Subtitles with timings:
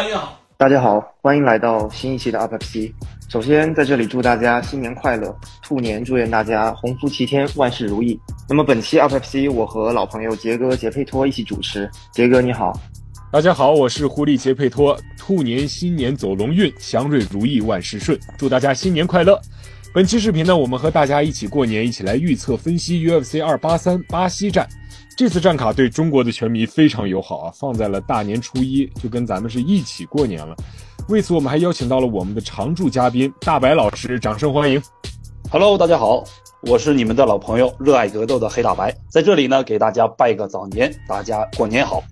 [0.00, 2.90] 大家好，大家好，欢迎来到新一期的 UpFC。
[3.28, 8.18] 首先，在这里祝大家新年快乐，兔年祝愿大家鸿福齐天，万事如意。
[8.48, 11.86] 那么本期 UpFC，我和老朋友杰哥杰佩托一起主持。
[12.14, 12.72] 杰哥你好，
[13.30, 14.98] 大家好，我是狐狸杰佩托。
[15.18, 19.38] 兔年新年走龙运，祥瑞如意，万事顺，祝大家新年快乐。
[19.92, 24.66] 本期视频呢，我们和大家一起过年，一起来预测分析 UFC 二八三巴西站。
[25.20, 30.56] 这次战卡对中国的拳迷非常友好啊，放在了大年初一，就跟咱们是一起过年了。
[31.08, 34.80] 为此，我们还邀请到了我们的常驻嘉宾大白老师，掌声欢迎。
[35.50, 36.24] Hello，大家好，
[36.62, 42.02] 我是你们的老朋友，热爱格斗的黑大白，在这里呢，给大家拜个早年，大家过年好。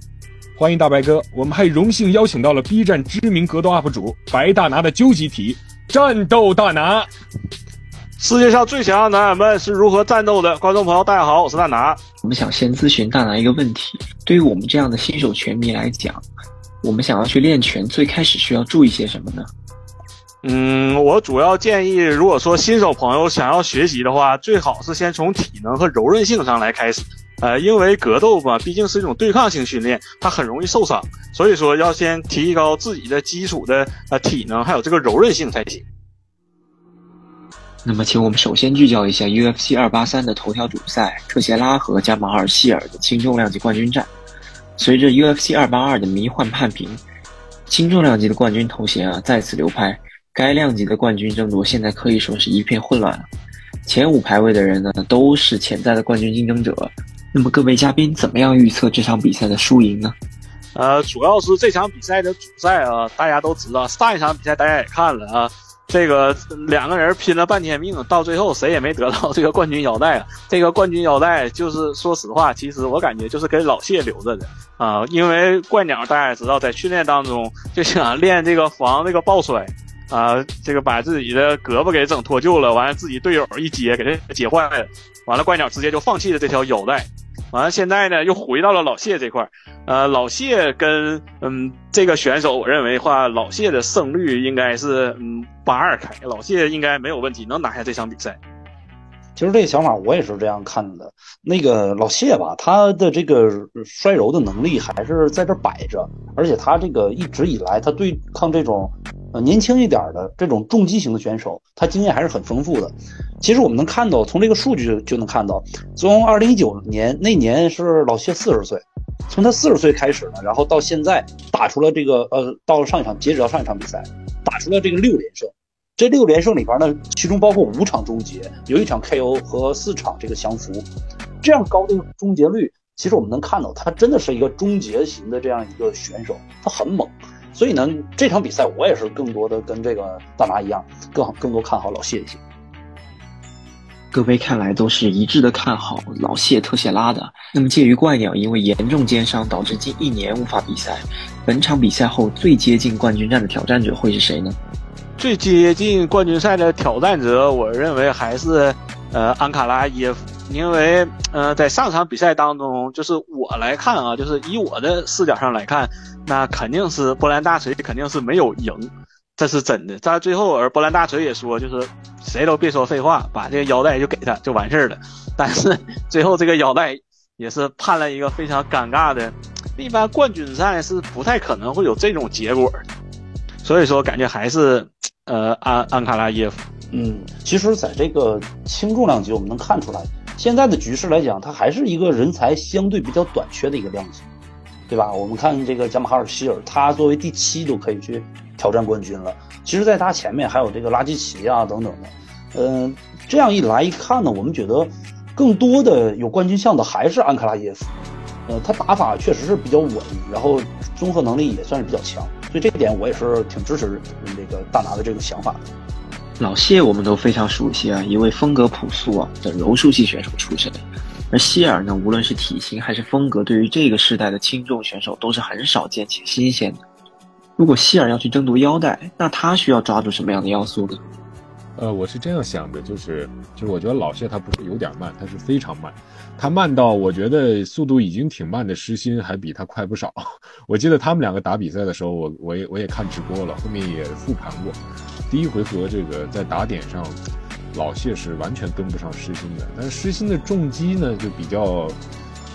[0.59, 5.57] 欢迎大白哥，我们还荣幸邀请到了 B 站知名格斗 UP 主白大拿的究极体
[5.89, 7.07] 战斗大拿。
[8.21, 10.59] 世界上最强的男人们是如何战斗的？
[10.59, 11.95] 观众朋友，大家好，我是大拿。
[12.21, 13.97] 我们想先咨询大拿一个问题：
[14.27, 16.13] 对于我们这样的新手拳迷来讲，
[16.83, 19.45] 我们想要去练拳，最开始需要注意些什么呢？
[20.43, 27.01] 嗯，我主要建议，如果说新手朋友想要学习的话，最好是先从体能和柔韧性上来开始。
[27.41, 31.01] 呃，因为格斗嘛，毕竟是一种对抗性训练，它很容易受伤，
[31.33, 35.81] 所以说要先提高自己的基础的呃体能，还有这个柔韧性才行。
[37.85, 44.07] 那么，请我们首先聚焦一下 UFC 二八三的头条主赛——特谢拉和加马尔希尔的轻重量级冠军战。
[44.77, 46.89] 随着 UFC 二八二的迷幻判平，
[47.67, 49.99] 轻重量级的冠军头衔啊再次流拍，
[50.35, 53.25] 该量级的冠军争夺现在可以说是一片混乱了。
[53.87, 56.75] 前五排位的人呢都是潜在的冠军竞争者。
[57.33, 60.13] 那么，各位嘉宾怎么样预测这场比赛的输赢呢？
[60.75, 65.51] 呃，主要是这场比赛的主赛啊，大家都知道，上一场比赛大家也看了啊。
[65.89, 66.37] 这个
[66.67, 70.27] 两个人拼了半天命，到最后谁也没得到这个冠军腰带啊！
[70.47, 79.65] 这个冠军腰带就是说实话，其实我感觉就是给老谢留着的啊，因为怪鸟大家也知道，在训练当中就想练这个防这个抱摔
[80.11, 84.87] 啊，这个把自己的胳膊给整脱臼了，完了自己队友一接给他接坏了，
[85.25, 87.03] 完了怪鸟直接就放弃了这条腰带。
[87.51, 89.51] 完了，现在呢又回到了老谢这块儿，
[89.87, 98.39] 呃，老谢跟嗯这个选手，我认为话老谢的胜率应该是嗯八二开，老谢应该没有问题，能拿下这场比赛。
[99.35, 101.13] 其实这个想法我也是这样看的。
[101.41, 103.49] 那个老谢吧，他的这个
[103.85, 106.07] 摔柔的能力还是在这摆着，
[106.37, 108.91] 而且他这个一直以来他对抗这种。
[109.33, 112.91] 呃，年轻一点的这种重击型的选手，他经验还是很丰富的。
[113.41, 115.63] 其实我们能看到，从这个数据就能看到，
[115.95, 118.81] 从二零一九年那年是老谢四十岁，
[119.29, 124.03] 从他四十岁开始呢，然后到现在打出了这个呃，到了上一场，截止到上一场比赛，
[124.45, 125.49] 打出了这个六连胜。
[125.97, 130.73] 这六连胜里边呢，其中包括五场终结，有一场 KO 和四场这个降服。
[131.43, 137.09] 这样高的终结率，其实我们能看到，他真的是一个终结型的这样一个选手，他很猛。
[137.59, 140.81] 所以呢，这场比赛我也是更多的跟这个大拿一样，
[141.13, 142.39] 更更多看好老谢一些。
[144.13, 147.21] 各位看来都是一致的看好老谢特谢拉的。
[147.53, 150.99] 那么，介于怪鸟因为严重肩伤导致近一年无法比赛，
[151.45, 154.53] 本场比赛后最接近冠军战的挑战者会是谁呢？
[155.17, 158.73] 最接近冠军赛的挑战者，我认为还是
[159.11, 160.25] 呃安卡拉耶夫。
[160.51, 165.89] 因为，呃，在上场比赛当中，就是我来看啊，就是以我的视角上来看，
[166.27, 168.73] 那肯定是波兰大锤肯定是没有赢，
[169.37, 169.99] 这是真的。
[169.99, 171.87] 在最后，而波兰大锤也说，就是
[172.23, 174.97] 谁都别说废话，把这个腰带就给他就完事儿了。
[175.37, 176.99] 但是最后这个腰带
[177.37, 179.31] 也是判了一个非常尴尬的，
[179.77, 182.81] 一般冠军赛是不太可能会有这种结果的，
[183.63, 184.89] 所以说感觉还是，
[185.27, 186.59] 呃，安安卡拉耶夫。
[186.91, 190.01] 嗯，其实在这个轻重量级，我们能看出来。
[190.39, 194.23] 现在的局势来讲，它还是一个人才相对比较短缺的一个量级，
[194.89, 195.13] 对吧？
[195.13, 198.23] 我们看这个加马哈尔希尔，他作为第七都可以去
[198.57, 199.35] 挑战冠军了。
[199.65, 202.09] 其实，在他前面还有这个拉基奇啊等等的，
[202.55, 202.95] 嗯，
[203.27, 204.87] 这样一来一看呢，我们觉得
[205.35, 207.85] 更多的有冠军相的还是安卡拉耶夫，
[208.47, 209.97] 呃，他打法确实是比较稳，
[210.33, 210.61] 然后
[210.95, 212.23] 综合能力也算是比较强，
[212.53, 215.61] 所以这一点我也是挺支持这个大拿的这个想法的。
[216.41, 220.73] 老谢我们都非常熟悉啊，一位风格朴素啊的柔术系选手出身，
[221.33, 226.79] 而希尔呢，无论是体型还是风格，对于这个时代的轻重选手都是很少见且新鲜的。
[227.57, 230.97] 如果希尔要去争夺腰带，那他需要抓住什么样的要素呢？
[231.77, 235.93] 呃，我是这样想的，就是就是我觉得老谢他不是有点慢，他是非常慢，
[236.39, 240.15] 他慢到我觉得速度已经挺慢的，实心还比他快不少。
[240.69, 244.73] 我记得他们两个打比赛的时候，我我也我也看直播了，后面也复盘过。
[245.31, 247.05] 第一回合，这个在打点上，
[247.75, 249.69] 老谢是完全跟不上施心的。
[249.77, 251.87] 但是施心的重击呢，就比较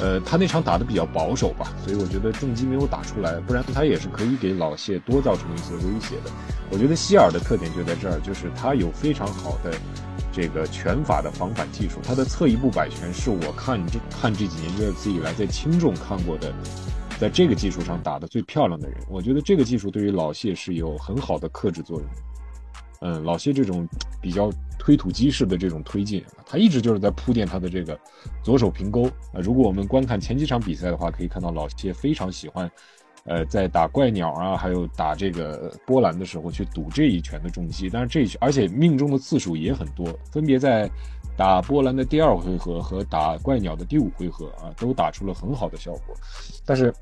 [0.01, 6.31] 呃，他那场打的比较保守吧，所以我觉得重击没有打出来，不然他也是可以给老谢多造成一些威胁的。
[6.71, 9.71] 我觉得希尔的特点就在这儿，就是他有非常好的
[10.31, 16.51] 这个拳法的防反技术，他的侧一步摆拳是我看这看这几年 UFC 以来在轻重看过的，
[17.19, 18.97] 在这个技术上打的最漂亮的人。
[19.07, 22.09] 我觉得这个技术对于老谢是有很好的克制作用。
[23.05, 23.85] 嗯，老谢这种
[24.21, 27.99] 比较推土机式的这种推进，他一直就是在铺垫他的这个
[28.41, 29.03] 左手平勾
[29.33, 29.41] 啊。
[29.41, 32.71] 如果我们观看前几场比赛的话，可以看到老谢非常喜欢，
[33.25, 37.89] 呃，在打怪鸟啊，还有打这个波兰的时候去赌这一拳的重击。
[37.89, 40.89] 但是这一拳而且命中的次数也很多，分别在
[41.35, 46.15] 打波兰的第二回合和打怪鸟的第五回合啊，都打出了很好的效果。
[46.65, 46.93] 但是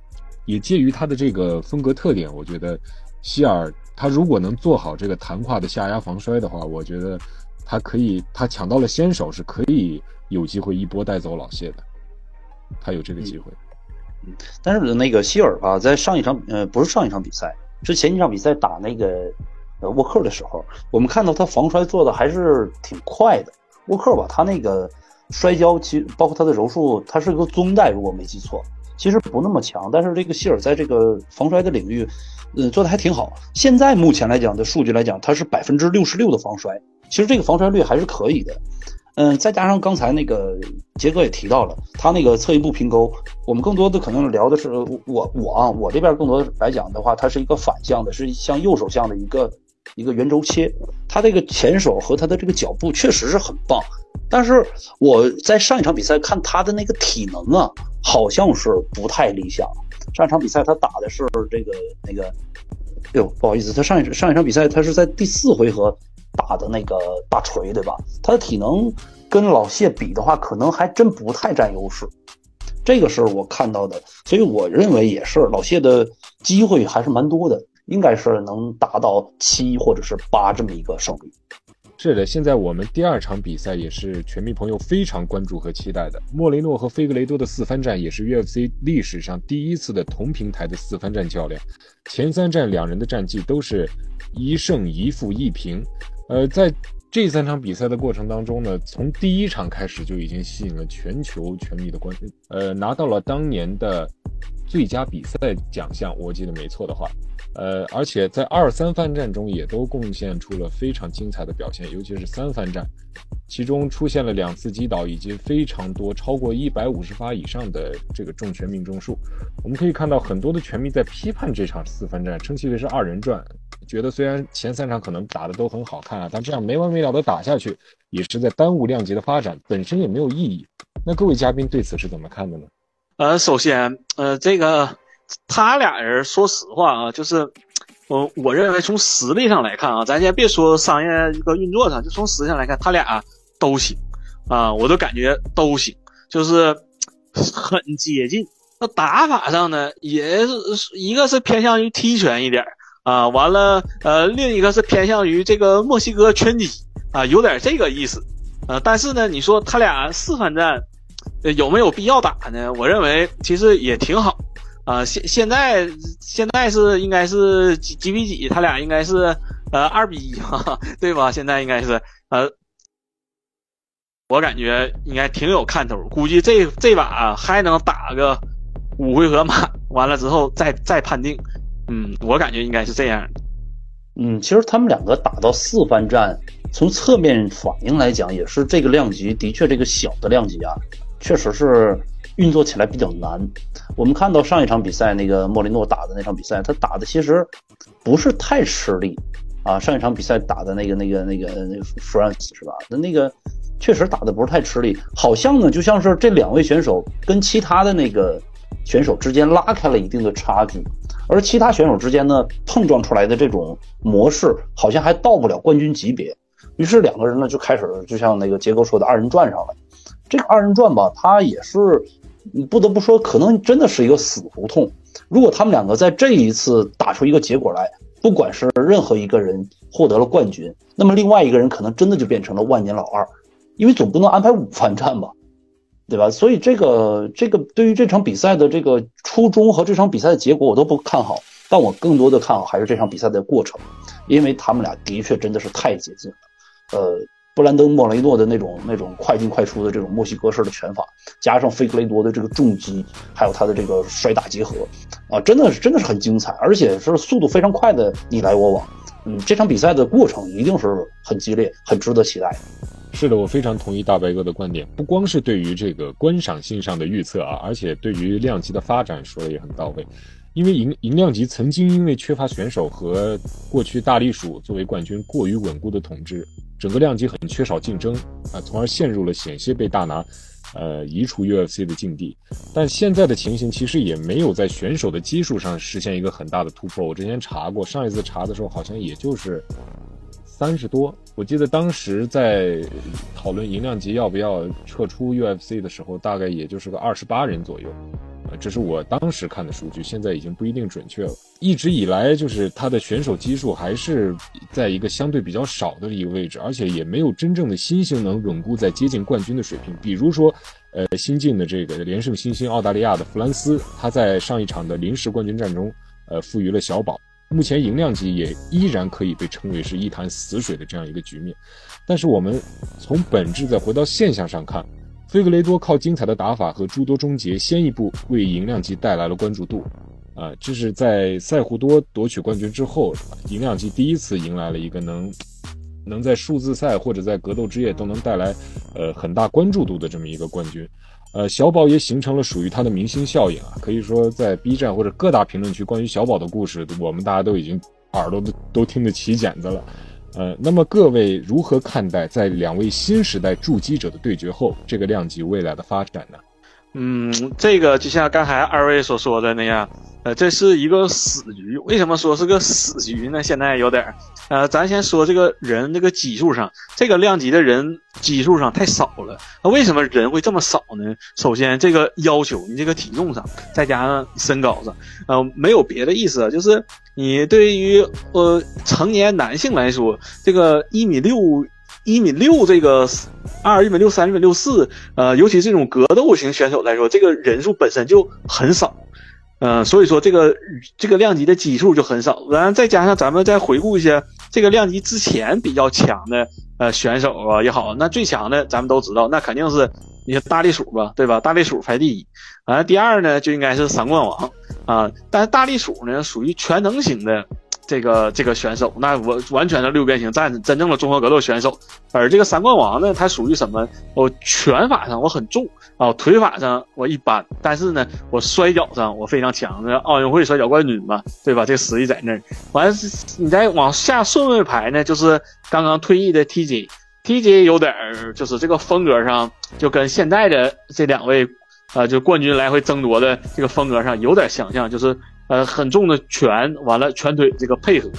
[0.45, 2.79] 也介于他的这个风格特点，我觉得
[3.21, 3.73] 希尔。
[3.93, 7.19] 他如果能做好这个弹胯的下压防摔的话，我觉得
[7.63, 11.83] 他可以，他抢到了先手是可以有机会一波带走老谢的，
[12.79, 13.51] 他有这个机会。
[14.25, 14.33] 嗯，
[14.63, 17.53] 但是那个希尔吧，在上一场呃不是上一场比赛，
[17.83, 19.31] 是前几场比赛打那个
[19.81, 23.53] 呃沃克的时候，我们看到他防摔做的还是挺快的。
[23.85, 24.89] 沃克吧，他那个
[25.29, 28.63] 摔跤其实包括他的柔术，他是个中带，如果没记错，
[28.97, 29.91] 其实不那么强。
[29.91, 32.07] 但是这个希尔在这个防摔的领域。
[32.55, 33.31] 呃，做的还挺好。
[33.53, 38.53] 现在目前来讲的数据来讲，它是百分之六十六的防摔，其实这个防摔率还是可以的。
[39.15, 40.57] 嗯，再加上刚才那个
[40.95, 43.11] 杰哥也提到了，他那个侧翼步平勾，
[43.45, 44.69] 我们更多的可能聊的是
[45.05, 49.51] 我我啊，我这边更多来讲的话，它是一个反向的，是向右手向的一个
[49.95, 50.73] 一个圆周切。
[51.09, 53.81] 他这个前手和他的这个脚步确实是很棒，
[54.29, 54.65] 但是
[54.97, 57.69] 我在上一场比赛看他的那个体能啊，
[58.01, 59.67] 好像是不太理想。
[60.13, 61.71] 上一场比赛他打的是这个
[62.03, 65.95] 那个，哎呦，不好意思，他上一上一场比赛他是在第四回合
[66.37, 66.95] 打的那个
[67.29, 67.95] 大锤，对吧？
[68.21, 68.91] 他的体能
[69.29, 72.07] 跟老谢比的话，可能还真不太占优势。
[72.83, 76.07] 这个是我看到的，所以我认为也是老谢的
[76.43, 81.31] 机会还是蛮多的，应该是能达到七或者是八这么一个胜率。
[82.03, 86.19] 是的，现在我们第二场比赛也是全民朋友非常关注和期待的。
[86.33, 91.61] 莫雷诺和菲格雷多的四番战也是 UFC 历史上第一次的同平台的四番战较量。
[92.05, 93.87] 前三战两人的战绩都是
[94.33, 95.83] 一胜一负一平。
[96.27, 96.73] 呃，在
[97.11, 104.09] 这三场比赛的过程当中呢，从第一场开始就已经吸引了全球全迷的关注，呃，拿到了当年的
[104.71, 105.37] 最佳比赛
[105.69, 107.11] 奖项，我记得没错的话。
[107.55, 112.87] 呃，而且在二三番战中也都贡献出了非常精彩的表现，尤其是三番战，
[113.49, 119.17] 其中出现了两次击倒以及非常多超过一百五十发以上的这个重拳命中数。
[119.61, 123.43] 我们可以看到很多的拳迷在批判这场四番战，称其为是二人转，
[123.85, 127.77] 觉得虽然前三场可能打的都很好看啊，但这样没完没了的打下去，
[128.11, 130.65] 也是在耽误量级的发展，本身也没有意义。
[131.05, 132.65] 那各位嘉宾对此是怎么看的呢？
[133.21, 134.97] 呃，首先，呃，这个。
[135.47, 137.47] 他俩人说实话啊，就是，
[138.09, 143.23] 我我认为从实力上来看啊，咱先别说商业一个运作上，就从实力上来看，他俩
[143.59, 143.95] 都行
[144.49, 145.95] 啊，我都感觉都行，
[146.29, 146.75] 就是
[147.53, 148.43] 很接近。
[148.79, 150.53] 那打法上呢，也是
[150.95, 152.65] 一个是偏向于踢拳一点
[153.03, 156.67] 啊，完了呃，另一个是偏向于这个墨西哥拳击
[157.13, 158.21] 啊，有点这个意思。
[158.67, 160.81] 呃，但是呢，你说他俩四番战
[161.43, 162.71] 有没有必要打呢？
[162.73, 164.37] 我认为其实也挺好。
[164.83, 165.87] 啊，现现在
[166.19, 168.49] 现在是应该是几几比几？
[168.49, 169.35] 他俩应该是
[169.71, 171.31] 呃二比一哈，对吧？
[171.31, 172.49] 现在应该是呃，
[174.27, 178.39] 我感觉应该挺有看头，估计这这把还能打个
[178.97, 181.37] 五回合满，完了之后再再判定。
[181.87, 183.27] 嗯，我感觉应该是这样。
[184.15, 186.37] 嗯，其实他们两个打到四番战，
[186.73, 190.73] 从侧面反应来讲，也是这个量级的确这个小的量级啊，
[191.21, 191.97] 确实是。
[192.37, 193.45] 运作起来比较难。
[193.97, 197.45] 我们看到上一场比赛，那个莫雷诺打的那场比赛，他打的其实
[198.05, 199.19] 不是太吃力
[199.63, 199.77] 啊。
[199.77, 202.71] 上一场比赛打的那个、那个、那个、那个 France 是吧？
[202.89, 203.31] 那那个
[203.81, 208.41] 确实打的不是太吃力，好像呢，就像是这两位选手跟其他的那个
[208.85, 210.81] 选手之间拉开了一定的差距，
[211.27, 216.35] 而其他选手之间呢，碰撞出来的这种模式好像还到不了冠军级别。
[216.77, 219.75] 于是两个人呢就开始，就像那个杰哥说的，二人转上了。
[220.31, 222.01] 这个二人转吧，他也是。
[222.53, 224.91] 你不得不说，可能真的是一个死胡同。
[225.29, 227.87] 如果他们两个在这一次打出一个结果来，
[228.19, 233.25] 不管是任何一个人获得了冠军，那么另外一个人可能真的就变成了万年老二，
[233.77, 235.29] 因为总不能安排五番战吧，
[236.09, 236.31] 对吧？
[236.31, 241.37] 所以这个这个对于这场比赛的这个初衷和这场比赛的结果，我都不看好。
[241.69, 243.79] 但我更多的看好还是这场比赛的过程，
[244.27, 246.37] 因为他们俩的确真的是太接近了。
[246.93, 247.17] 呃，
[247.53, 251.05] 布兰登·莫雷诺的那种那种快进快出的这种墨西哥式的拳法，
[251.41, 254.87] 加上费格雷多的这个重击，还有他的这个摔打结合，
[255.29, 258.87] 啊，真的是真的是很精彩，而且是速度非常快的你来我往。
[259.25, 260.87] 嗯，这场比赛的过程一定是
[261.25, 262.55] 很激烈，很值得期待。
[263.11, 270.07] 是的，我非常同意大白哥的观点，不光是对于这个观赏性上的预测啊，而且对于量级的发展说的也很到位。
[270.53, 273.37] 因为银银量级曾经因为缺乏选手和
[273.69, 276.45] 过去大力鼠作为冠军过于稳固的统治，
[276.81, 278.11] 整个量级很缺少竞争
[278.51, 280.25] 啊，从而陷入了险些被大拿，
[280.73, 282.35] 呃移除 UFC 的境地。
[282.73, 287.07] 但现在的情形其实也没有在选手的基数上实现一个很大的突破。
[287.07, 289.63] 我之前查过，上一次查的时候好像也就是
[290.43, 291.15] 三十多。
[291.35, 292.81] 我记得当时在
[293.35, 297.87] 讨论银量级要不要撤出 UFC 的时候，大概也就是个二十八人左右。
[298.59, 301.33] 这是我当时看的数据，现在已经不一定准确了。
[301.59, 304.35] 一直以来，就是他的选手基数还是
[304.71, 309.95] 在一个相对比较少的一个位置，而且也没有真正的新星能稳固在接近冠军的水平。
[310.01, 310.53] 比如说，
[310.91, 315.93] 呃，新晋的这个连胜新星澳大利亚的弗兰斯，他在上一场的临时冠军战中，
[316.27, 317.19] 呃，负于了小宝。
[317.49, 321.55] 目前赢量级也依然可以被称为是一潭死水的这样一个局面。
[322.05, 322.57] 但是我们
[322.97, 324.85] 从本质再回到现象上看。
[325.31, 329.81] 菲格雷多靠精彩的打法和诸多终结，先一步为银量级带来了关注度。
[330.35, 333.13] 啊，这是在塞胡多夺取冠军之后，
[333.49, 335.31] 银量级第一次迎来了一个能
[336.05, 338.53] 能在数字赛或者在格斗之夜都能带来
[338.93, 340.85] 呃很大关注度的这么一个冠军。
[341.33, 347.79] 呃，小宝也形成了属于他的明星效应啊，可以说在 B 站或者各大评论区关于小宝的故事，我们大家都已经
[348.11, 349.81] 耳朵都都听得起茧子了。
[350.35, 356.37] 呃，那么各位如何看待在两位新时代筑基者的对决后，这个量级未来的发展呢？
[356.93, 359.89] 嗯，这个就像刚才二位所说的那样。
[360.23, 361.77] 呃，这是一个死局。
[361.79, 363.41] 为什么说是个死局呢？
[363.41, 364.15] 现在有点儿，
[364.49, 369.39] 呃，咱先说这个人这个基数上，这个量级的人基数上太少了。
[369.63, 371.15] 那为什么人会这么少呢？
[371.37, 374.95] 首先，这个要求你这个体重上，再加上身高上，
[375.27, 376.85] 呃，没有别的意思，就是
[377.15, 381.65] 你对于呃成年男性来说，这个一米六、
[382.03, 383.09] 一米六这个
[383.63, 388.95] 二、一米六三、一米六四，呃，尤其这种格斗型选手来说，这个人数本身就很少。
[389.61, 390.55] 嗯，所以说这个
[390.97, 396.47] 这个量级的基数就很少，然后再加上咱们再回顾一下这个量级之前比较强的
[396.79, 399.87] 呃选手啊也好，那最强的咱们都知道，那肯定是
[400.25, 401.39] 你大力鼠吧，对吧？
[401.39, 402.25] 大力鼠排第一，
[402.65, 404.51] 完第二呢就应该是三冠王
[404.85, 407.45] 啊，但是大力鼠呢属于全能型的。
[407.87, 411.77] 这个这个选手，那我完全是六边形战士，真正的综合格斗选手。
[412.13, 413.87] 而这个三冠王呢，他属于什么？
[414.13, 421.65] 我拳法上我很重啊，腿法上我一般，但是呢，我摔跤上我非常强，那奥运会摔跤冠军嘛，对吧？
[421.65, 422.41] 这实力在那儿。
[422.71, 422.95] 完了，
[423.37, 431.47] 你再往下顺位排呢，就是刚刚退役的 TJ，TJ 有点儿就是这个风格上就跟现在的这两位，
[431.93, 435.17] 呃，就冠军来回争夺的这个风格上有点相像，就是。
[435.51, 438.09] 呃，很重的拳，完了拳腿这个配合，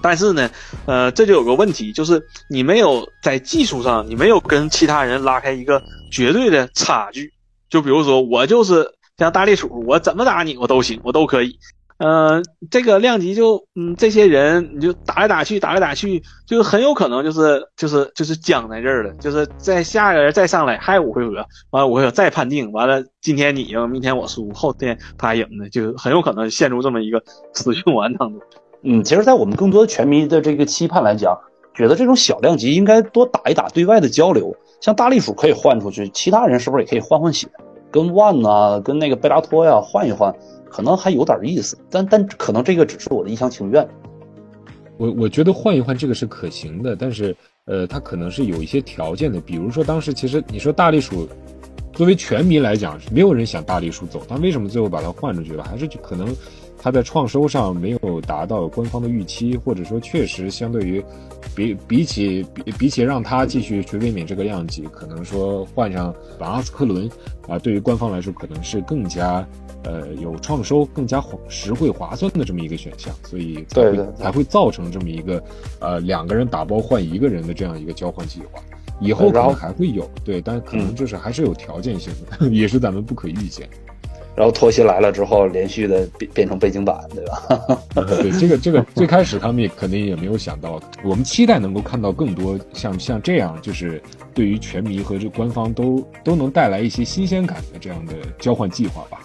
[0.00, 0.48] 但是呢，
[0.86, 5.82] 呃，这就有个问题，就是你没有在技术上，你没有跟其他人拉开一个
[6.12, 7.32] 绝对的差距。
[7.68, 11.58] 就比如说，我就是像大力鼠，我怎么打你，我都行，我都可以。
[11.96, 21.34] 呃，这个量级就，嗯，这些人你就打来打去，打来打去，就很有可能就是就是就是僵在这儿了，就是在下一个人再上来，还有五回合，
[21.70, 27.22] 完了五回合再判定，完了今天你赢，明天我输，后天他赢的，就很有可能陷入这么一个
[27.52, 28.40] 死循环当中。
[28.82, 31.38] 嗯，其实，在我们更多的拳迷的这个期盼来讲，
[31.74, 37.46] 觉得这种小量级应该多打一打对外的交流，像大力鼠可以换出去，其他人是不是也可以换换血，
[37.90, 40.34] 跟万啊，跟那个贝拉托呀换一换？
[40.74, 43.86] 可能还有点意思，但但可能这个只是我的一厢情愿。
[44.96, 49.40] 我我觉得换一换这个是可行的，但是呃，它可能是有一些条件的。
[49.40, 51.28] 比如说当时其实你说大力鼠，
[51.92, 55.62] 作为全民来讲，没有人想大力鼠走，但为什么最后把它换出去了？
[55.62, 56.34] 还是可能
[56.84, 61.02] 他在创收上没有达到官方的预期，或者说确实相对于
[61.56, 67.08] 比比起比比起让他继续去卫冕这个量级，可能说换上本阿斯克伦
[67.48, 69.46] 啊，对于官方来说可能是更加。
[69.86, 75.44] 呃，有创收更加实惠划算的这么一个选项，所以才会才会造成这么一个
[75.78, 78.62] 呃两个人打包换一个人的这样一个交换计划。
[78.98, 83.68] 以后可能还会有，对，但可能就是还是有条件性的， 也是咱们不可预见。
[84.36, 87.78] 然后拖鞋来了之后，连续的变变成背景板，对吧？
[87.94, 94.02] 对，这个这个最开始他们也肯定也没有想到，我们期待能够看到更多像像这样，就是
[94.34, 99.20] 对于全迷和这官方都都能带来一些新鲜感的这样的交换计划吧。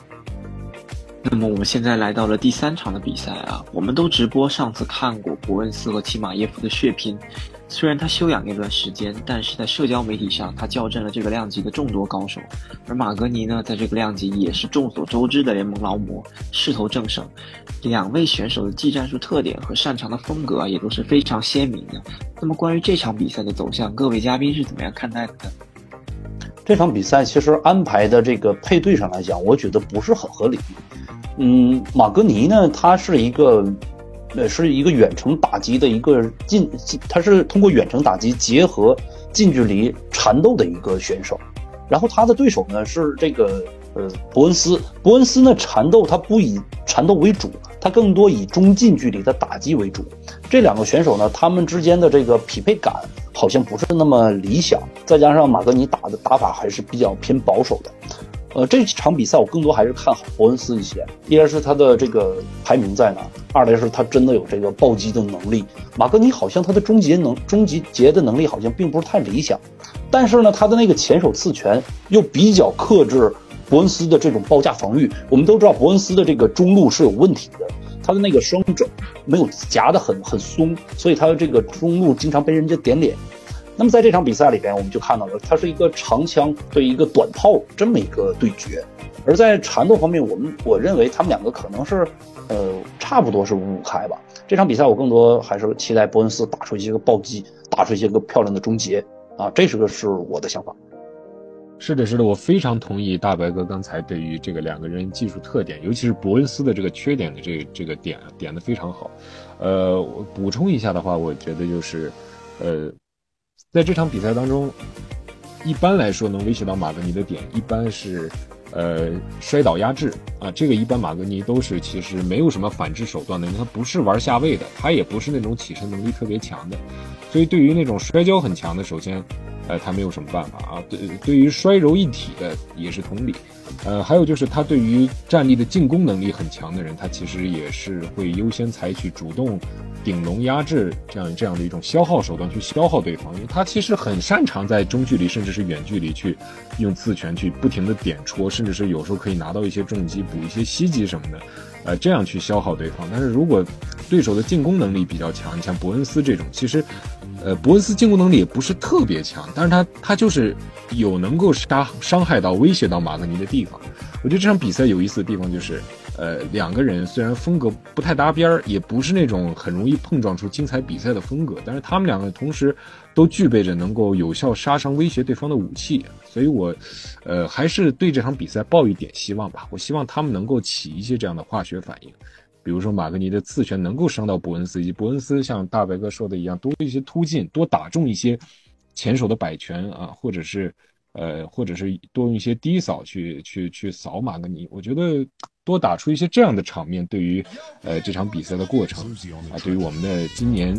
[1.22, 7.18] 那么我们现在来到了第三场的比赛啊，我们都直播上次看过伯恩斯和齐马耶夫的血拼，
[7.72, 12.42] 虽然他休养一段时间，但是在社交媒体上，他校正了这个量级的众多高手。
[12.88, 16.22] 而马格尼呢，在这个量级也是众所周知的联盟劳模，
[16.52, 17.24] 势头正盛。
[17.84, 22.02] 两位选手的技战术特点和擅长的风格啊也都是非常鲜明的。
[22.42, 25.52] 那么，关于这场比赛的走向，各位嘉宾是怎么样看待的呢？
[26.66, 30.60] 这场比赛其实安排的这个配对上来讲，我觉得不是很合理。
[31.38, 33.64] 嗯，马格尼呢，他是一个，
[34.36, 36.70] 呃，是一个远程打击的一个近，
[37.08, 38.96] 他是通过远程打击结合
[39.32, 41.40] 近距离缠斗的一个选手。
[41.90, 43.64] 然后他的对手呢是这个
[43.96, 50.06] 呃伯恩斯，伯恩斯呢缠斗他不以缠斗为主，他更多以中近距离的打击为主。
[50.50, 52.94] 这两个选手呢，他们之间的这个匹配感。
[53.32, 57.92] 好像不是那么理想，再加上马格尼打的打法还是比较偏保守的，
[58.56, 61.06] 呃，这场比赛我更多还是看好伯恩斯一些。
[61.28, 63.22] 一来是他的这个排名在哪，
[63.54, 65.64] 二来是他真的有这个暴击的能力。
[65.96, 69.60] 马格尼好像他的终结能终结的能力好像并不是太理想，
[70.10, 73.32] 但是呢，他的那个前手刺拳又比较克制
[73.70, 75.12] 伯恩斯的这种报价防御。
[75.30, 77.68] 我们都知道伯恩斯的这个中路是有问题的。
[78.02, 78.88] 他的那个双肘
[79.26, 83.16] 没有夹得很很松，所以他的这个中路经常被人家点脸。
[83.80, 88.84] 那么在这场比赛里边，我们就看到了，他是一个长枪对一个短炮这么一个对决。
[89.26, 92.06] 而在缠斗方面，我们我认为他们两个可能是，
[92.50, 94.22] 呃，差不多是五五开吧。
[94.46, 99.02] 这场比赛我更多还是期待伯恩斯打出一些个暴击，打出一些个漂亮的终结
[99.38, 100.76] 啊，这是个是我的想法。
[101.78, 109.10] 是的，是的，我非常同意大白哥刚才对于这个两个人技术特点，尤其是伯恩斯的这个缺点的这这个点点的非常好。
[109.58, 112.12] 呃，我补充一下的话，我觉得就是，
[112.60, 112.92] 呃，
[113.72, 114.72] 在这场比赛当中，
[115.64, 118.30] 一般来说能威胁到马格尼的点，一般是
[118.72, 126.78] 呃摔倒压制啊，这个一般马格尼都是其实没有什么反制手段的，因为他不是玩下位的，他也不是那种起身能力特别强的，
[127.32, 129.24] 所以对于那种摔跤很强的，首先。
[129.68, 130.84] 呃，他没有什么办法啊。
[130.90, 133.36] 对，对于摔柔一体的也是同理。
[133.86, 139.60] 呃，还有就是他对于站立的进攻能力很强的人，他其实也是会优先采取主动
[140.04, 146.38] 顶龙压制这样这样的一种消耗手段去消耗对方，因为他其实很擅长在中距离甚至是远距离去
[146.78, 151.40] 用刺拳去不停的点戳，甚至是有时候可以拿到一些重击补一些袭击什么的，
[151.84, 153.08] 呃，这样去消耗对方。
[153.12, 153.66] 但是如果
[154.10, 156.84] 对手的进攻能力比较强，你像伯恩斯这种，其实。
[157.42, 160.54] 呃，伯恩斯进攻能力也不是特别强，但是他他就是
[160.92, 163.80] 有能够杀伤害到、威胁到马格尼的地方。
[164.22, 165.82] 我觉得这场比赛有意思的地方就是，
[166.20, 172.76] 呃，两个人虽然风格不太搭边儿，也不是那种很容易碰撞出精彩比赛的风格，但是他们两个同时
[173.14, 176.76] 都具备着能够有效杀伤、威胁对方的武器，所以我，
[177.24, 179.66] 呃，还是对这场比赛抱一点希望吧。
[179.70, 182.12] 我希望他们能够起一些这样的化学反应。
[182.62, 188.38] 比如说马格尼的刺拳能够伤到伯恩斯，以及伯恩斯像大白哥说的一样，多一些突进，多打中一些
[188.94, 190.76] 前手的摆拳啊，或者是
[191.14, 194.68] 呃，或者是多用一些低扫去去去扫马格尼。
[194.70, 195.26] 我觉得
[195.70, 197.46] 多打出一些这样的场面，对于
[197.84, 199.06] 呃这场比赛的过程
[199.52, 200.76] 啊，对于我们的今年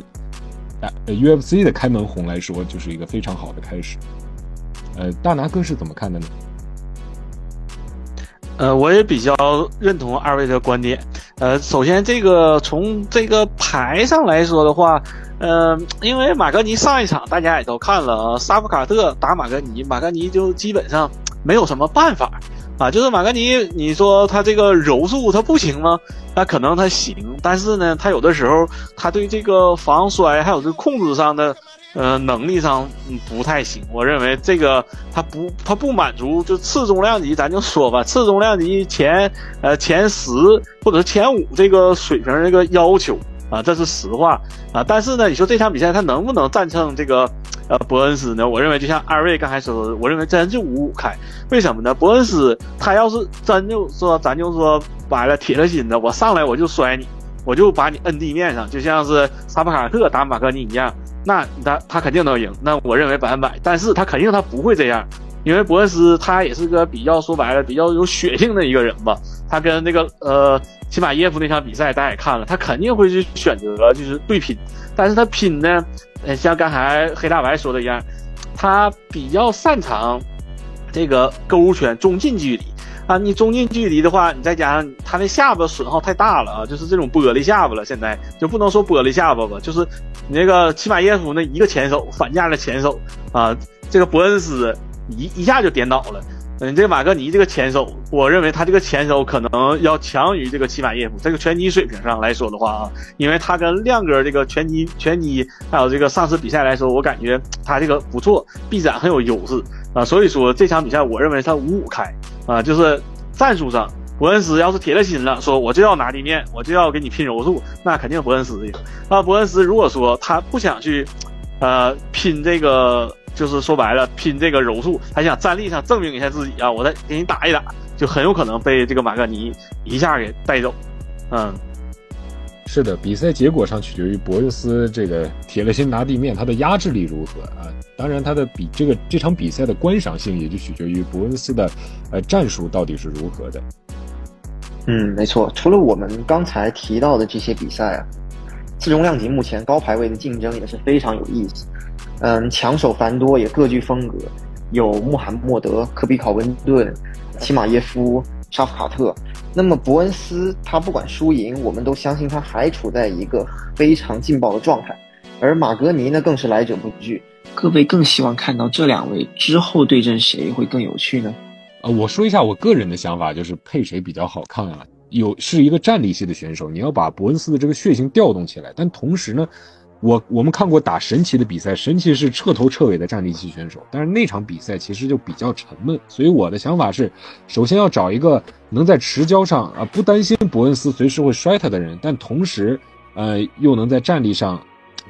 [0.80, 3.96] 啊 UFC 的开门红来说，就是一个非常好的开始。
[4.96, 6.26] 呃，大拿哥是怎么看的呢？
[8.58, 9.32] 呃，我也比较
[9.78, 11.00] 认同二位的观点。
[11.38, 15.00] 呃，首先这个从这个牌上来说的话，
[15.38, 21.08] 呃，因为马格尼上一场大家也都看了，沙夫卡特打马格尼，马格尼就基本上
[21.44, 22.40] 没有什么办法
[22.80, 22.90] 啊。
[22.90, 26.00] 就是马格尼，你说他这个柔术他不行吗？
[26.34, 28.66] 那可能他行，但是呢，他有的时候
[28.96, 31.54] 他对这个防摔还有这控制上的。
[31.92, 32.88] 呃，能力上
[33.28, 39.28] 不太行，我认为这个他不他不满足，就次重量级，咱就说吧，次重量级前
[39.60, 40.30] 呃前十
[40.84, 43.18] 或者是前五这个水平这个要求
[43.50, 44.40] 啊，这是实话
[44.72, 44.84] 啊。
[44.86, 47.28] 但是呢，你说这场比赛他能不能战胜这个
[47.70, 48.46] 呃伯恩斯呢？
[48.46, 51.16] 我认为就像二位刚才说的，我认为真就五五开。
[51.50, 51.94] 为什么呢？
[51.94, 57.06] 伯恩斯他要是真就说咱就说白了铁了心的，我上来我就摔你，
[57.44, 60.92] 我就把你摁地面上，就像是沙巴卡特打马克尼一样。
[61.24, 63.56] 那他他肯定能赢，那我认为百分百。
[63.62, 65.06] 但是他肯定他不会这样，
[65.44, 69.16] 因为伯恩斯他也是个比较说白了比较有血性的一个人吧。
[69.48, 74.56] 他跟那个呃齐马耶夫那场比赛大家也看了，他肯定会去选择就是对拼。
[74.94, 75.84] 但是他拼呢，
[76.26, 78.02] 呃像刚才黑大白说的一样，
[78.54, 80.20] 他比较擅长
[80.92, 82.64] 这个勾拳中近距离。
[83.06, 87.84] 啊，你中近距离的话，你再加上他那下巴损耗太大了啊，就是这种玻璃下巴了。
[87.84, 89.80] 现在就不能说玻璃下巴吧，就是
[90.28, 93.00] 你那个齐马耶夫那一个前手反架的前手
[93.32, 93.56] 啊，
[93.90, 94.72] 这个伯恩斯
[95.16, 96.20] 一一下就颠倒了。
[96.62, 101.14] 嗯，这个马格尼这个前手，我认为他这个前手可能要强于这个齐马耶夫。
[101.18, 109.58] 这个拳击水平上来说的话啊，因为他跟亮哥这个拳击拳击还有这个上次比赛来说，我感觉他这个不错，臂展很有优势
[109.94, 110.04] 啊。
[110.04, 112.14] 所以说这场比赛，我认为他五五开
[112.46, 113.00] 啊，就是
[113.32, 118.72] 战术上，伯恩斯要是铁了心了，说我就要拿地面，我就要跟你拼柔术，那肯定伯恩斯赢。
[119.08, 121.06] 那，伯恩斯如果说他不想去，
[121.58, 123.16] 呃，拼这个。
[123.34, 126.70] 就是说白了，拼这个柔术，还想站立上证明一下自己啊！
[126.70, 127.62] 我再给你打一打，
[127.96, 129.52] 就很有可能被这个马格尼
[129.84, 130.74] 一下给带走。
[131.30, 131.54] 嗯，
[132.66, 137.72] 是的，比赛结果上取决于伯恩斯这个铁了心拿地面，他的压制力如何啊？
[137.96, 141.70] 当然，他的比这个这场比赛的观赏性也就取决于伯恩斯的
[142.10, 143.62] 呃战术到底是如何的。
[144.86, 145.50] 嗯，没错。
[145.54, 148.06] 除了我们刚才提到的这些比赛啊，
[148.78, 151.66] 次重量级目前高排位的竞争也是非常有意思。
[152.20, 154.16] 嗯，强手繁多，也各具风格，
[154.72, 156.92] 有穆罕默德、科比考温顿、
[157.38, 159.14] 齐马耶夫、沙夫卡特。
[159.54, 164.96] 那么伯恩斯，他不管输赢，我们都相信他还处在一个非常劲爆的状态。
[165.40, 167.22] 而马格尼呢，更是来者不拒。
[167.54, 171.34] 各位更希望看到这两位之后对阵谁会更有趣呢？
[171.82, 174.86] 呃，我说一下我个人的想法，就是配谁比较好看啊？
[175.08, 179.48] 有是一个战力系的选手，你要把伯恩斯的这个血性调动起来，但同时呢？
[180.00, 187.12] 我我们看过打神奇的比赛，神奇是彻头彻尾的战力系选手，但是那场比赛其实就比较沉闷，所以我的想法是，
[187.46, 192.80] 首先要找一个能在持交上啊不担心伯恩斯随时会摔他的人，但同时，
[193.14, 194.58] 呃又能在战力上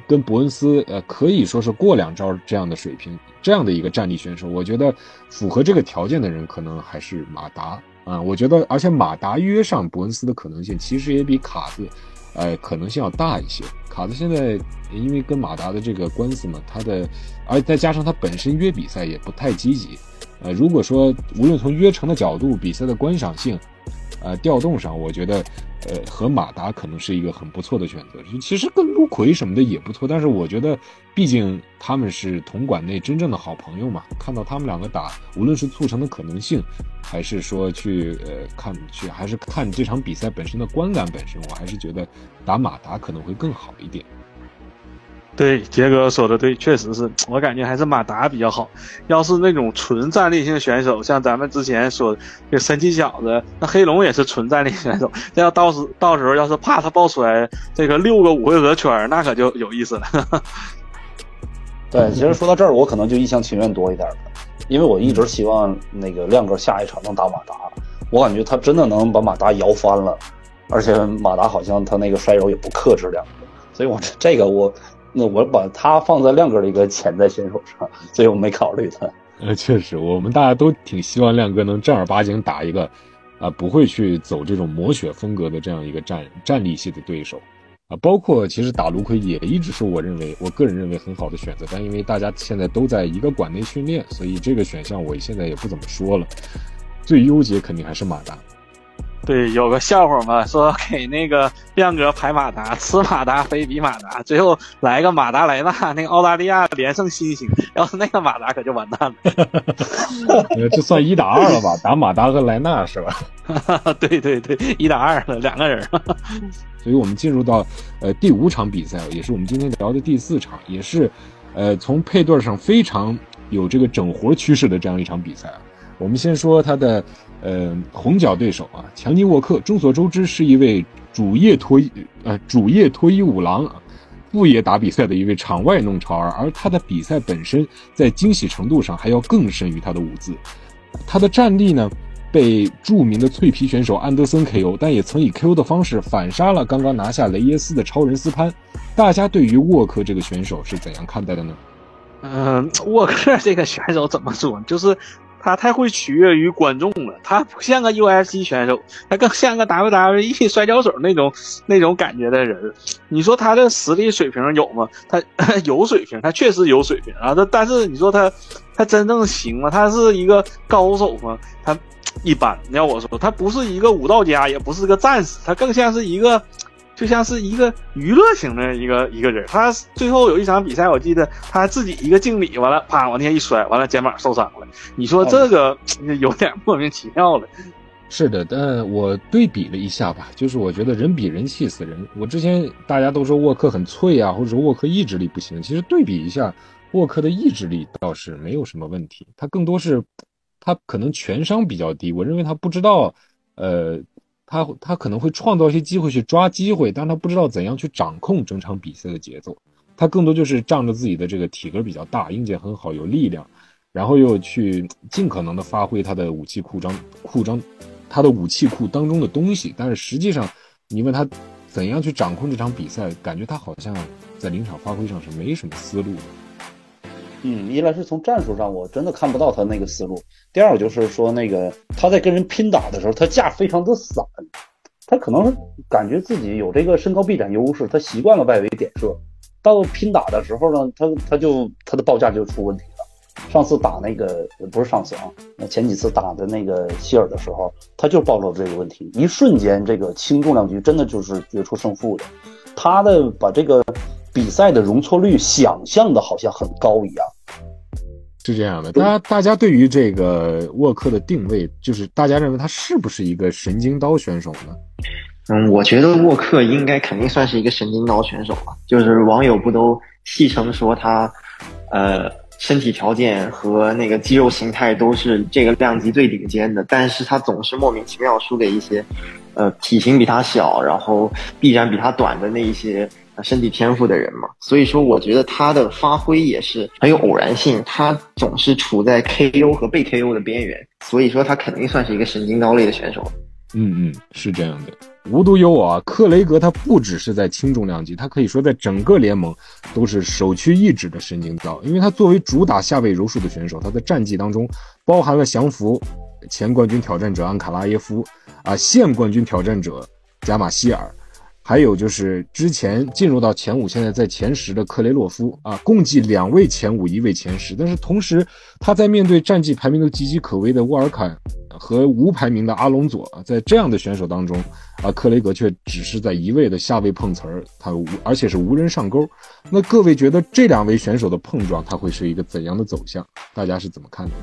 [0.05, 4.93] 跟伯恩斯呃可以说是过两招这样的水平，这样的一个战力选手，我觉得
[5.29, 11.87] 符合这个条件的人可能还是马达啊，我觉得而且马达约上伯恩斯的可能性其实也比卡子。
[12.33, 13.63] 呃，可能性要大一些。
[13.89, 14.57] 卡特现在
[14.93, 17.07] 因为跟马达的这个官司嘛，他的，
[17.45, 19.97] 而再加上他本身约比赛也不太积极。
[20.41, 23.59] 呃，如果说无论从约成的角度、比赛的观赏性，
[24.21, 25.43] 呃，调动上，我觉得。
[25.87, 28.19] 呃，和马达可能是一个很不错的选择。
[28.39, 30.77] 其实跟陆奎什么的也不错，但是我觉得，
[31.15, 34.03] 毕竟他们是同馆内真正的好朋友嘛。
[34.19, 36.61] 看到他们两个打，无论是促成的可能性，
[37.03, 42.07] 还是说去呃看去，还是看这场比赛本身的观感本身，我还是觉得
[42.45, 44.05] 打马达可能会更好一点。
[45.41, 48.69] 对，杰哥说的对，确实是我感觉还是马达比较好。
[49.07, 52.15] 要是那种纯战力性选手，像咱们之前说
[52.51, 55.11] 这神奇小子，那黑龙也是纯战力选手。
[55.33, 60.43] 这要到时到时候要是怕他爆出来这个六个五回合圈，那可就有意思了。
[61.89, 64.15] 对，其实说到这儿，我可能就一厢情愿多一点了，
[64.67, 67.55] 因为我一直希望那个亮哥下一场能打马达，
[68.11, 70.15] 我感觉他真的能把马达摇翻了，
[70.69, 74.71] 而且马达好像他那个摔柔也不克制亮哥，所以我这个我。
[75.13, 79.09] 那我把他放在亮哥的一个潜在选手上，所以我没考虑他。
[79.39, 82.89] 呃，确实，我们大家都挺希望亮哥能正儿八经打一个，
[83.39, 87.41] 啊，不会去走这种磨血风格的这样一个战战力系的对手，
[87.87, 96.27] 啊，包括其实打卢奎也一直是我认为我个人认为很好的选择，但因为大家现在都在一个馆内训练，所以这个选项我现在也不怎么说了。
[97.03, 98.37] 最优解肯定还是马达。
[99.23, 109.15] 对，有个笑话嘛，说给那个亮哥排马达，吃马达非比马达，最后来个马达莱纳，那个澳大利亚连胜新星，要是那个马达可就完蛋了。
[110.71, 111.77] 这算一打二了吧？
[111.83, 113.15] 打马达和莱纳是吧？
[113.99, 115.87] 对对对，一打二了，两个人。
[116.83, 117.65] 所以我们进入到
[117.99, 121.09] 呃第五场比赛，也是我们今天聊的第四场，也是
[121.53, 123.17] 呃从配对上非常
[123.51, 125.47] 有这个整活趋势的这样一场比赛。
[126.01, 127.03] 我们先说他的。
[127.43, 131.91] 呃，红角对手啊，强尼沃克，众所周知是一位主业脱衣
[132.23, 133.67] 呃主业脱衣舞郎，
[134.31, 140.35] 副业打比赛的一位场外弄潮儿，而他的比赛本身在惊喜程度上还要更胜于他的舞姿。
[141.07, 141.89] 他的战力呢，
[142.31, 148.53] 被著名的脆皮选手安德森 KO，但也曾以 KO 的方式反杀了刚刚拿下雷耶斯的超人斯潘。
[148.95, 151.55] 大家对于沃克这个选手是怎样看待的呢？
[152.21, 154.61] 嗯，沃克这个选手怎么说？
[154.67, 154.95] 就是。
[155.41, 161.33] 他太会取悦于观众了，他不像个 UFC 选手，他更像个 WWE 摔跤手那种
[161.65, 162.73] 那种感觉的人。
[163.09, 164.87] 你说他的实力水平有吗？
[165.09, 165.21] 他
[165.65, 167.33] 有水平，他确实有水平啊。
[167.33, 168.31] 他但是你说他
[168.75, 169.69] 他真正行吗？
[169.69, 171.37] 他是一个高手吗？
[171.63, 171.77] 他
[172.23, 172.57] 一般。
[172.69, 176.41] 要我说，他不是一个武道家，也不是个战士，他更像是一个。
[177.01, 184.67] 就像是一个娱乐型的一个一个人，他最后有一场比赛，我记得他自己一个敬礼，完了啪往地下一摔，完了肩膀受伤了。
[184.95, 185.75] 你说这个
[186.21, 187.47] 有点莫名其妙了。
[188.07, 192.07] 是的，但我对比了一下吧，就是我觉得人比人气死人。
[192.15, 196.53] 我之前大家都说沃克很脆啊，或者说沃克意志力不行，其实对比一下，
[196.91, 200.03] 沃克的意志力倒是没有什么问题，他更多是
[200.59, 203.15] 他可能全商比较低，我认为他不知道，
[203.55, 203.99] 呃，
[204.51, 209.55] 他他可能会创造一些机会去抓机会，但他不知道怎样去掌控整场比赛的节奏。
[209.95, 213.47] 他更多就是仗着自己的这个体格比较大，硬件很好，有力量，
[213.93, 217.61] 然后又去尽可能的发挥他的武器库张库张，
[218.09, 219.73] 他的武器库当中的东西。
[219.77, 220.45] 但是实际上，
[220.89, 221.25] 你问他
[221.67, 223.95] 怎样去掌控这场比赛，感觉他好像
[224.37, 226.13] 在临场发挥上是没什么思路。
[227.43, 230.15] 嗯，一来是从战术上，我真的看不到他那个思路；
[230.53, 234.23] 第二个，就是说那个他在跟人拼打的时候，他架非常的散，
[235.07, 235.57] 他可能是
[235.89, 239.15] 感觉自己有这个身高臂展优势，他习惯了外围点射。
[239.63, 243.49] 到拼打的时候呢，他他就他的报价就出问题了。
[243.49, 245.23] 上次打那个不是上次啊，
[245.55, 252.23] 那前几次打的那个希尔的时候，他就暴露这个问题，一瞬间这个轻重量级真的就是决出胜负的。
[252.75, 253.83] 他的把这个
[254.33, 257.25] 比赛的容错率想象的好像很高一样，
[258.43, 258.91] 是这样的。
[258.91, 264.75] 大家大家对于这个沃克的定位，就是大家认为他是不是一个神经刀选手呢？
[265.49, 268.73] 嗯，我觉得沃克应该肯定算是一个神经刀选手吧。
[268.87, 271.29] 就是网友不都戏称说他，
[271.91, 279.03] 呃，身体条件和那个肌肉形态都是这个量级最顶尖的，但是他总是莫名其妙输给一些，
[279.55, 283.09] 呃，体型比他小，然后臂展比他短的那一些
[283.43, 284.47] 身体天赋的人嘛。
[284.59, 293.23] 所以说，我觉得他的发挥也是很有偶然性，他总是处在 KO 和被 KO 的边缘，所以说他肯定算是一个神经刀类的选手。
[293.73, 294.91] 嗯嗯，是这样的。
[295.29, 299.55] 无独有偶啊，克雷格他不只是在轻重量级，他可以说在整个联盟
[299.93, 301.79] 都是首屈一指的神经刀。
[301.83, 304.67] 因为他作为主打下位柔术的选手，他的战绩当中
[305.05, 306.01] 包含了降服
[306.49, 308.25] 前冠军挑战者安卡拉耶夫
[308.63, 310.05] 啊，现冠军挑战者
[310.41, 311.09] 加马希尔，
[311.71, 317.73] 还有就是之前进入到前五，现在在前十的克雷洛夫啊，共计两位前五，一位前十。
[317.73, 318.45] 但是同时，
[318.77, 321.33] 他在面对战绩排名都岌岌可危的沃尔坎。
[321.69, 324.61] 和无排名的阿隆佐，在这样的选手当中，
[325.01, 329.25] 啊，克雷格却只是在一味的下位碰瓷儿，他无而且是无人上钩。
[329.69, 333.25] 那各位觉得这两位选手的碰撞，他会是一个怎样的走向？
[333.53, 334.33] 大家是怎么看的？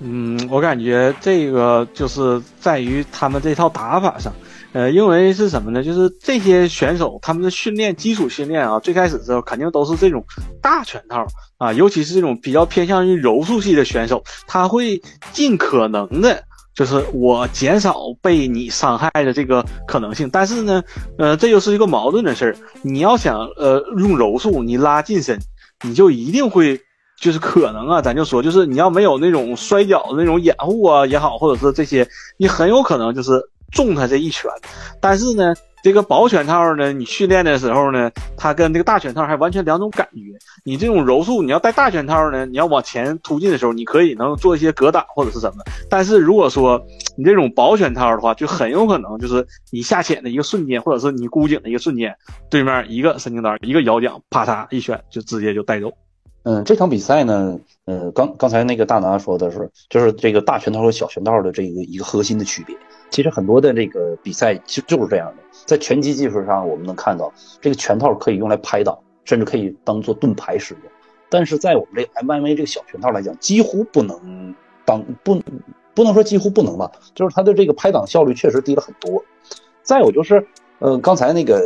[0.00, 4.32] 嗯，我感觉这个就是在于他们这套打法上。
[4.72, 5.82] 呃，因为是什么呢？
[5.84, 10.24] 就是这些选手他们的训练基础训练啊，最开始的时候肯定都是这种
[10.62, 11.26] 大拳套
[11.58, 14.98] 啊，尤其是这种比较偏向于柔术系的选手，他会
[15.30, 16.42] 尽可能的，
[16.74, 20.30] 就是我减少被你伤害的这个可能性。
[20.32, 20.82] 但是呢，
[21.18, 22.56] 呃，这就是一个矛盾的事儿。
[22.80, 25.38] 你要想呃用柔术，你拉近身，
[25.84, 26.80] 你就一定会
[27.20, 32.08] 就是可能啊，咱就说，就是你要没有那种摔跤的那种掩护啊也好，或者是这些，
[32.38, 33.32] 你很有可能就是。
[33.72, 34.50] 中他这一拳，
[35.00, 40.20] 但是呢，这个薄拳套呢，你训练的时候呢，它跟这个大拳套还完全两种感觉。
[40.64, 45.64] 你这种柔术，你要带大拳套呢，你要往前突进的时候，你可以能做一些格挡或者是什么。
[45.90, 46.80] 但是如果说
[47.16, 52.14] 你这种薄拳套的话，就很有可能就是你下潜的一个瞬间，或者是你箍颈的一个瞬间，
[52.50, 55.90] 对面一个神经刀，一个摇桨，啪嚓一拳就直接就带走。
[56.44, 62.76] 嗯，这场比赛呢，呃，刚刚才那个大拿说的是，就是这个大拳套和小拳套的这个一个核心的区别。
[63.12, 70.82] 其实很多的这个比赛其实就是这样的，在拳击技术上，我们能看到这个拳套可以用来拍挡，甚至可以当做盾牌使用。
[71.28, 74.54] 但是在我们这个 MMA 这个小拳套来讲，几乎不能
[74.86, 75.38] 当不
[75.94, 79.22] 不能说几乎不能吧，就是它的这个拍挡效率确实低了很多。
[79.82, 80.46] 再有就是，
[80.78, 81.60] 呃，刚才那个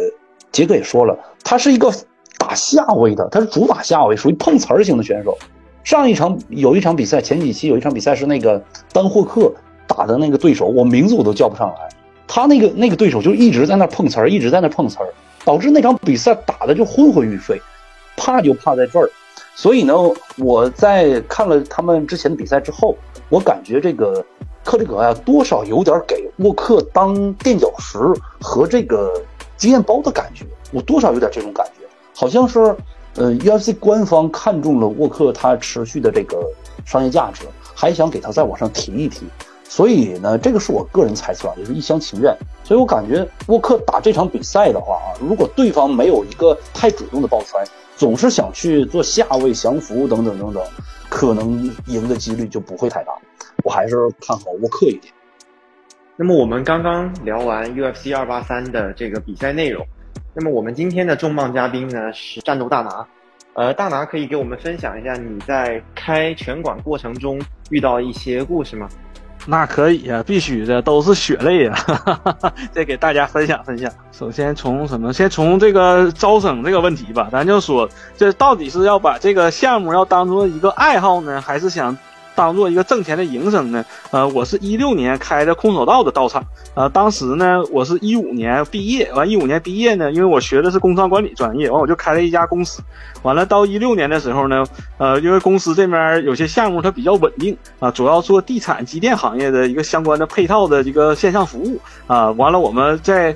[0.50, 1.92] 杰哥也说了，他是一个
[2.38, 5.38] 打下位的，他是主打下位，属于碰瓷儿型的选手。
[5.84, 8.60] 上一场有一场比赛，前几期有一场比赛是那个
[8.92, 9.54] 丹霍克。
[9.86, 11.88] 打的那个对手，我名字我都叫不上来。
[12.28, 15.08] 他那个那个对手就一直在那碰瓷儿，一直在那碰瓷儿，
[15.44, 17.60] 导致那场比赛打的就昏昏欲睡。
[18.16, 19.10] 怕就怕在这儿。
[19.54, 19.94] 所以呢，
[20.38, 22.96] 我在看了他们之前的比赛之后，
[23.28, 24.24] 我感觉这个
[24.64, 27.98] 克里格呀，多少有点给沃克当垫脚石
[28.40, 29.12] 和这个
[29.56, 30.44] 经验包的感觉。
[30.72, 32.58] 我多少有点这种感觉，好像是
[33.14, 36.38] 呃，UFC 官方看中了沃克他持续的这个
[36.84, 37.44] 商业价值，
[37.74, 39.26] 还想给他再往上提一提。
[39.68, 42.34] 所以呢，这个是我个人猜测啊，也是一厢情愿。
[42.64, 47.62] 所以我感觉沃克打这场比赛的话啊，如果对方没有一个太主动的抱摔，
[47.96, 50.62] 总是想去做下位降服等等等等，
[51.08, 53.12] 可能赢的几率就不会太大。
[53.64, 55.12] 我还是看好沃克一点。
[56.16, 59.86] 那么我们刚刚聊完 UFC 二八三的这个比赛内容，
[60.32, 63.06] 那么我们今天的重磅嘉宾呢是战斗大拿。
[63.52, 68.88] 呃，大拿可以给我们分享一下你在开拳馆过程中遇到一些故事吗？
[69.48, 71.74] 那可以呀，必须的，都是血泪呀！
[72.72, 73.90] 再给大家分享分享。
[74.10, 75.12] 首先从什么？
[75.12, 77.28] 先从这个招生这个问题吧。
[77.30, 81.96] 咱就说，这到底是要把这个项目要当做一个爱好呢，还是想
[82.36, 86.44] 当做一个挣钱的营生呢，呃，我是一六年开的空手道的道场，
[86.74, 92.82] 呃，当时呢，我是一五年毕业，完一五年毕业呢，因为我学的是工商管理专业，完我就开了一家公司，
[93.22, 94.62] 完了到一六年的时候呢，
[94.98, 103.34] 呃，因为公司这边有些项目它比较稳定啊，主要做地产机电行业的一个相关的配套的一个线上服务啊，完了我们在。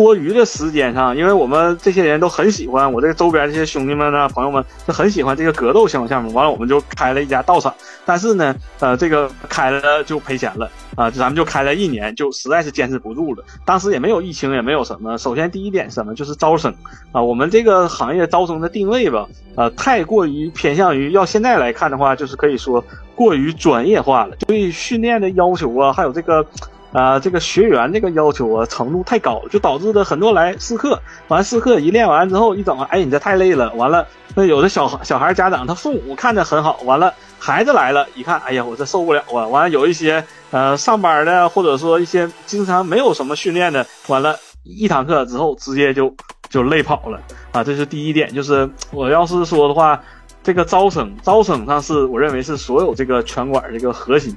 [0.00, 6.32] 多余的时间上，因为我们这些人都很喜欢我这个周边这些兄弟们呢、朋友们就很喜欢这个格斗相关项目。
[6.32, 7.74] 完了，我们就开了一家道场，
[8.06, 13.44] 但是呢，呃，这个开了就赔钱了啊，咱们就开了一年，就实在是坚持不住了。
[13.66, 15.18] 当时也没有疫情，也没有什么。
[15.18, 16.74] 首先第一点什么，就是招生
[17.12, 22.82] 啊，我们这个行业招生的定位吧，呃，太过于偏向于要现在来看的话，就是可以说
[23.14, 26.46] 过于专业化了，对训练的要求啊，还有这个。
[26.92, 33.72] 啊，这个学员这个要求啊程度太高，就导致的很多来试课，完试课一练完之后一整，哎，你这太累了。
[33.74, 39.46] 完了，那有的小小孩家长他父母看着很好，完了孩子来了，一看，哎呀，我这受不了啊。
[39.46, 46.12] 完了，有一些呃上班的或者说一些经常没有什么训练的，完了，一堂课之后直接就
[46.48, 47.20] 就累跑了
[47.52, 47.62] 啊。
[47.62, 50.02] 这是第一点，就是我要是说的话，
[50.42, 54.36] 这个招生招生上是我认为是所有这个拳馆这个核心。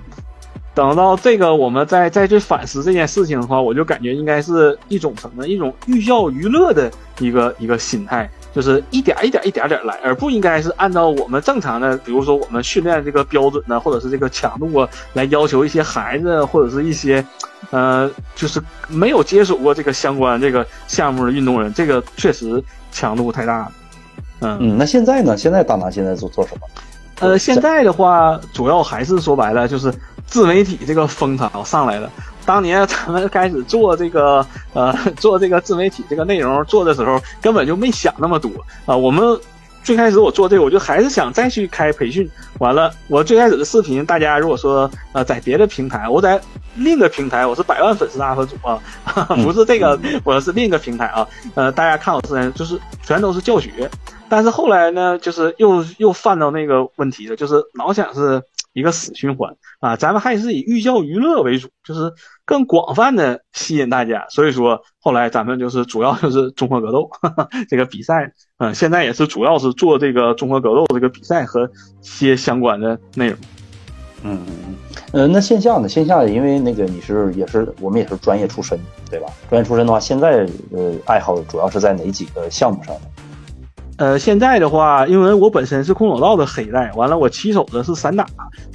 [0.75, 5.47] 等到这个，我们再再去反思这件事情的话，我就感觉应该是一种什么？
[5.47, 17.23] 一种寓教于乐的一个一个心态，就是一点一点一点点来，而不应该是按照我们正常的，比如说我们训练这个标准呢，或者是这个强度啊，来要求一些孩子或者是一些，
[17.69, 23.71] 呃，就是没有接触过这个相关这个项目的运动人，这个确实强度太大了。
[24.39, 25.37] 嗯嗯，那现在呢？
[25.37, 26.67] 现在大拿现在做做什么？
[27.23, 29.93] 呃，现在的话，主要还是说白了就是。
[30.25, 32.09] 自媒体这个风潮上来了。
[32.43, 38.49] 当年咱们开始做这个，呃， 做这个自媒体这个内容做的时候，根本就没想那么多
[38.85, 38.95] 啊。
[38.95, 39.23] 我们
[39.83, 42.27] 最开始我做这个，我就还是想再去开培训。
[42.57, 46.39] 完了，我最开始的视频，大家如果说呃在别的平台，我在
[46.75, 48.79] 另一个平台，我是百万粉丝 UP 主啊，
[49.43, 51.27] 不是这个，我是另一个平台啊。
[51.53, 53.87] 呃，大家看我视频就是全都是教学，
[54.33, 58.41] 但是后来呢，就是又又犯到那个问题了，就是老想是。
[58.75, 59.95] 一个死循环啊！
[59.95, 62.11] 咱们还是以寓教于乐为主，就是
[62.43, 64.25] 更广泛的吸引大家。
[64.29, 67.07] 所以说，后来咱们就是主要就是综合格斗
[67.69, 71.69] 这个比赛，嗯，现在也是主要是做这个综合格斗这个比赛和一
[72.01, 73.37] 些相关的内容。
[74.23, 74.75] 嗯嗯嗯，
[75.11, 75.87] 呃，那线下呢？
[75.87, 78.75] 线下因为那个你是也是我们也是专业出身，
[79.07, 79.27] 对吧？
[79.51, 83.01] 专业出身的话，现在呃爱好主要是在哪几个项目上呢？
[83.97, 88.25] 呃，现在的话，因为我本身是空手道的黑带，完了我起手的是散打，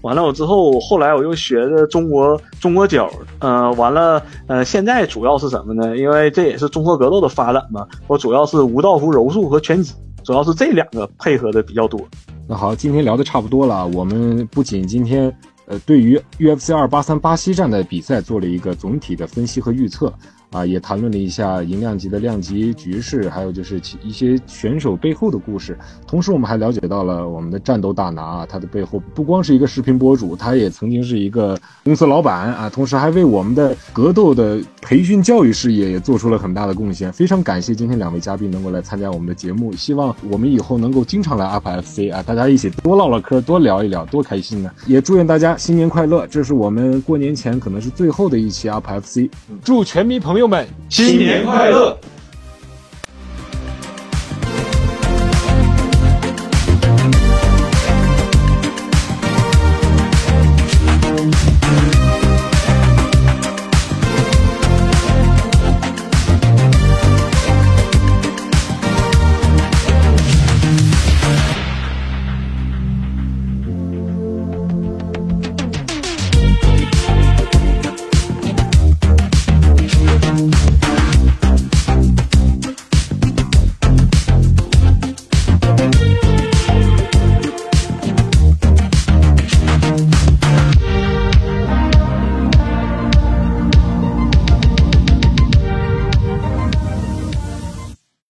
[0.02, 5.96] 完了我之后后来我又学的中国中国脚，呃，完了呃，现在主要是什么呢？
[5.96, 9.92] 因为这也是综合格斗的发展嘛，我主要是无道服柔术和拳击，
[10.24, 12.00] 主要是这两个配合的比较多。
[12.46, 20.12] 那好，今天聊的差不多了，我们不仅今天呃对于 UFC 二八三巴西站的比赛做了一个总体的分析和预测。
[20.50, 25.76] 啊，也谈论了一下银量级的量级局势，还有就是一些选手背后的故事。
[26.06, 32.70] 同时，我们还了解到了我们的战斗大拿啊，他的背后不光是一个视频博主，他也曾经是一个公司老板啊。
[32.70, 37.12] 同时，还为我们的格斗的培训教育事业也做出了很大的贡献。
[37.12, 44.70] 非常感谢今天两位嘉宾能够来参加我们的节目，希望我们以后能够经常来 UPFC 啊，大家一起多唠唠嗑，多聊一聊，多开心呢！
[44.86, 46.26] 也祝愿大家新年快乐！
[46.28, 49.28] 这是我们过年前可能是最后的一期 UPFC，
[49.62, 50.37] 祝全民朋友。
[50.38, 51.98] 朋友们，新年快乐！